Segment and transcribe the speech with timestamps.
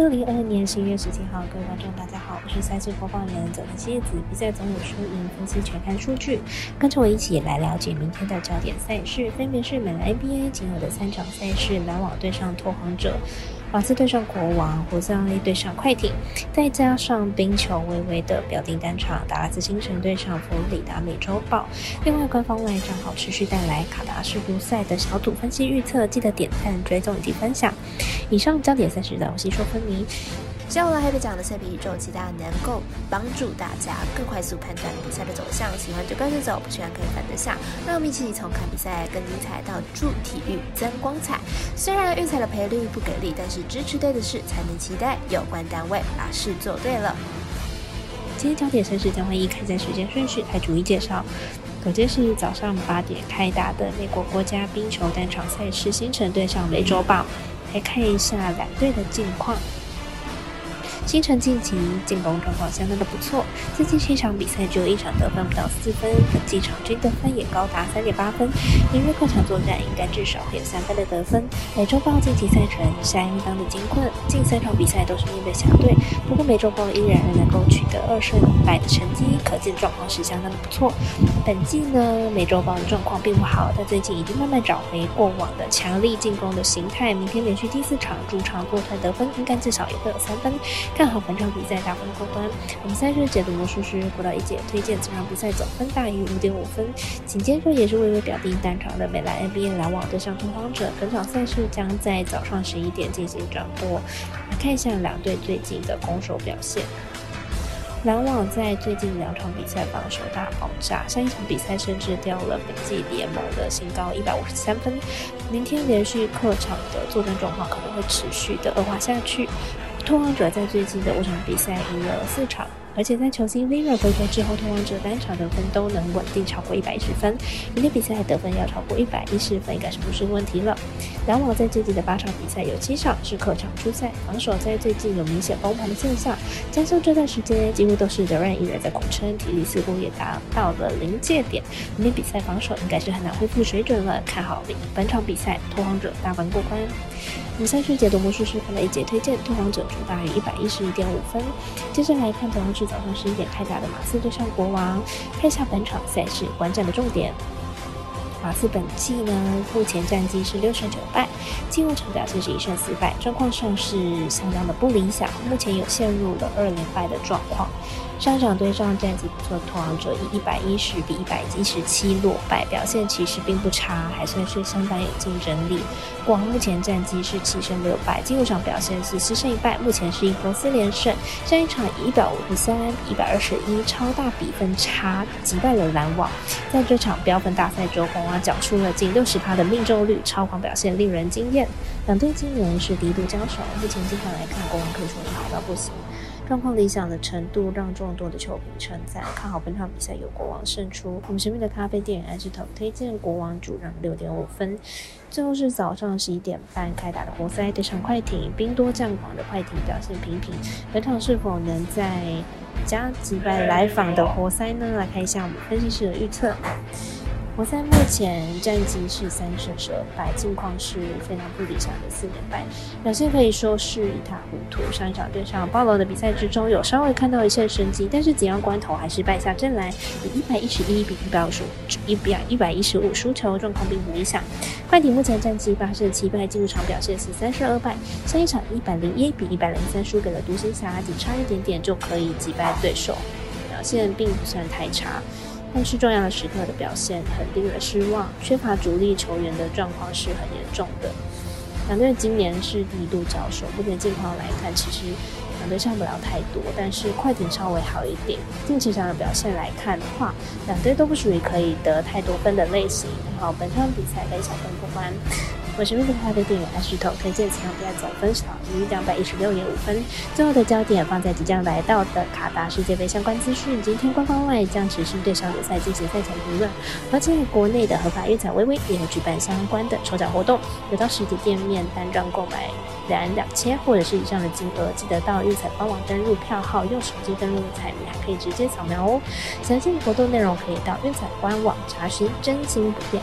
[0.00, 4.12] 二零二二年十一月十七号，各位观众，大家好，我是赛事播报员走的蝎子。
[4.30, 6.38] 比赛总有输赢，分析全看数据，
[6.78, 13.16] 跟着我一起来了解明天的焦点赛事，分别是美篮 NBA 仅有的三场赛事：篮网对上拓荒者。
[13.70, 15.14] 马刺对上国王，活塞
[15.44, 16.10] 对上快艇，
[16.54, 21.68] 再加上冰球微微的表定单场，达拉斯星辰对上佛罗里达美洲豹。
[22.02, 27.70] 另外，官方外账号持续带来卡达世足赛的小组分析预测，记得点赞、追踪以及分享。
[28.30, 30.06] 以上焦点赛事的细说分明。
[30.68, 35.66] 接下来黑白讲的赛比宇宙，期待能够帮助大家更快速判断比赛的走向。
[35.78, 37.56] 喜欢就跟着走，不喜欢可以反得下。
[37.86, 41.40] 让我们一起从看比赛更精彩到助体育增光彩。
[41.74, 47.16] 虽然运彩的赔率不给力，但是支持对的事才能期待有关单位把事做对了。
[48.36, 51.24] 今天焦点赛事将会依开赛时间顺序来逐一介绍。
[51.82, 57.24] 首先是早上八点开打的美国国家冰球单场赛事，星辰对上美洲豹。
[57.72, 59.56] 来看一下两队的近况。
[61.06, 63.44] 星辰近期进攻状况相当的不错，
[63.76, 68.48] 最近七场比赛只有一场得分不到四分，本季场均得分也高达三点八分。
[68.92, 71.42] 明日客场作战应该至少会有三分的得分。
[71.74, 75.94] 美洲豹晋级赛程相当的艰困，近三场比赛都是面对强队，
[76.28, 80.92] 不过美洲豹依然能够取得二胜一败的成绩，可见状况是相当的不错。
[81.46, 87.14] 本季呢，美洲豹的状况并不好，但最近已经慢慢找回过往的强力进攻的形态。
[87.14, 90.52] 明天连续第四场主场作团得分，应该至少也会有三分。
[90.94, 92.44] 看好本场比赛大分过关。
[92.82, 96.84] 我们赛事解读魔术师国道一姐推荐这场比赛总分大于五点五分。
[97.24, 104.00] 紧接着也是微微表定单场的美篮 NBA 篮网对上拓荒者，本场赛事将在早上十一点进行转播。
[104.50, 106.82] 来看一下两队最近的攻守表现。
[108.04, 114.94] 篮网在最近两场比赛防守大爆炸，上一场比赛甚至掉了本季联盟的新高一百五十三分。
[115.50, 119.48] 明天连续客场的作战状况可能会持续的恶化下去。
[120.08, 122.66] 冲浪者在最近的五场比赛赢了四场。
[122.96, 127.36] 而且在球星 Vira 回归之后，拓荒者单场得分都能稳定超过一百一十分。
[127.74, 130.76] 明天比赛得分要超过一百一十分，应该是不是问题了？
[131.26, 136.36] 篮网在最近的八场比赛有七场是客场出赛，防守在最近有明显崩盘的现象。
[136.72, 141.62] 加上这段时间几乎都是德任一人在苦撑，体力似乎也达到了临界点。
[141.96, 144.20] 明天比赛防守应该是很难恢复水准了。
[144.26, 144.62] 看好
[144.94, 146.80] 本场比赛拓荒者大分过关。
[147.58, 151.42] 比赛是解读魔术师看了一节推荐拓荒者主大于一百一十一点五分。
[151.92, 152.88] 接着来看同样是。
[152.88, 155.02] 早上十一点开打的马刺对上国王，
[155.38, 157.34] 看一下本场赛事观战的重点。
[158.42, 159.32] 马刺本季呢，
[159.74, 161.28] 目前战绩是六胜九败，
[161.68, 163.96] 进入场表现是一胜四败，状况上是
[164.30, 167.68] 相当的不理想，目前有陷入了二连败的状况。
[168.18, 175.80] 上场对上战绩不错的拓荒者以一百一十比一百一十七落败，表现其实并不差，还算是相当有竞争力。
[176.26, 181.14] 国王目前战绩是七胜六败，进入场表现是四胜一败，目前是一波四连胜。
[181.46, 186.28] 上一场以一百五十三比一百二十一超大比分差击败了篮网。
[186.72, 191.66] 在这场标分大赛中，国王缴出了近六十趴的命中率，超狂表现令人惊艳。
[192.06, 195.90] 两队今年是低度交手，目前经常来看，国王可以说是好到不行。
[196.46, 201.22] 状况理想的程度让众多的球迷称赞，看好本场比赛有国王胜出。
[201.26, 204.78] 我们神秘的咖啡店爱之头推荐国王主让六点五分。
[205.30, 210.52] 最后是早上十一点半开打的活塞对上快艇，兵多将广的快艇表现平平，
[210.92, 212.22] 本场是否能在
[212.84, 214.86] 加击败来访的活塞呢？
[214.98, 216.54] 来看一下我们分析师的预测。
[217.58, 222.64] 活塞目前战绩是三胜十二败，近况是非常不理想的四连败，
[223.02, 224.80] 表现可以说是一塌糊涂。
[224.92, 229.92] 上一场对上暴龙的比赛之中，有稍微看到一线生机，但是紧要关头还是败下阵来，
[230.22, 231.66] 以一百一十一比一百五十五
[232.06, 234.40] 一比一百一十五输球，状况并不理想。
[234.88, 243.18] 快艇目前战绩八胜七败，进入场表现是三胜二败，上一场一百零一比一百零三输给了独行侠，仅差一点点就可以击败对手，
[243.68, 245.20] 表现并不算太差。
[245.74, 251.10] 但是重要的时刻的表现很令人失望，缺乏主力球员的状况是很严重的。
[251.88, 255.14] 两队今年是第一度交手，目前近况来看，其实
[255.58, 258.38] 两队差不了太多，但是快艇稍微好一点。
[258.66, 260.34] 近期上的表现来看的话，
[260.66, 263.08] 两队都不属于可以得太多分的类型。
[263.38, 265.12] 好，本场比赛跟小分过关。
[265.78, 270.02] 我是瑞克咖啡店爱石头推荐此场比赛总分少于两百一十六点五分。
[270.34, 273.80] 最后的焦点放在即将来到的卡达世界杯相关资讯。
[273.80, 276.68] 今天官方外将持续对上联赛进行赛前评论，
[277.12, 280.58] 而且国内的合法运彩微微也会举办相关的抽奖活动。
[280.90, 282.68] 有到实体店面单张购买
[283.08, 289.20] 两两千或者是以上的金额，记得到运彩官网登录票号，用手机登录彩民还可以直接扫描哦。
[289.62, 293.22] 详细的活动内容可以到运彩官网查询，真心不变。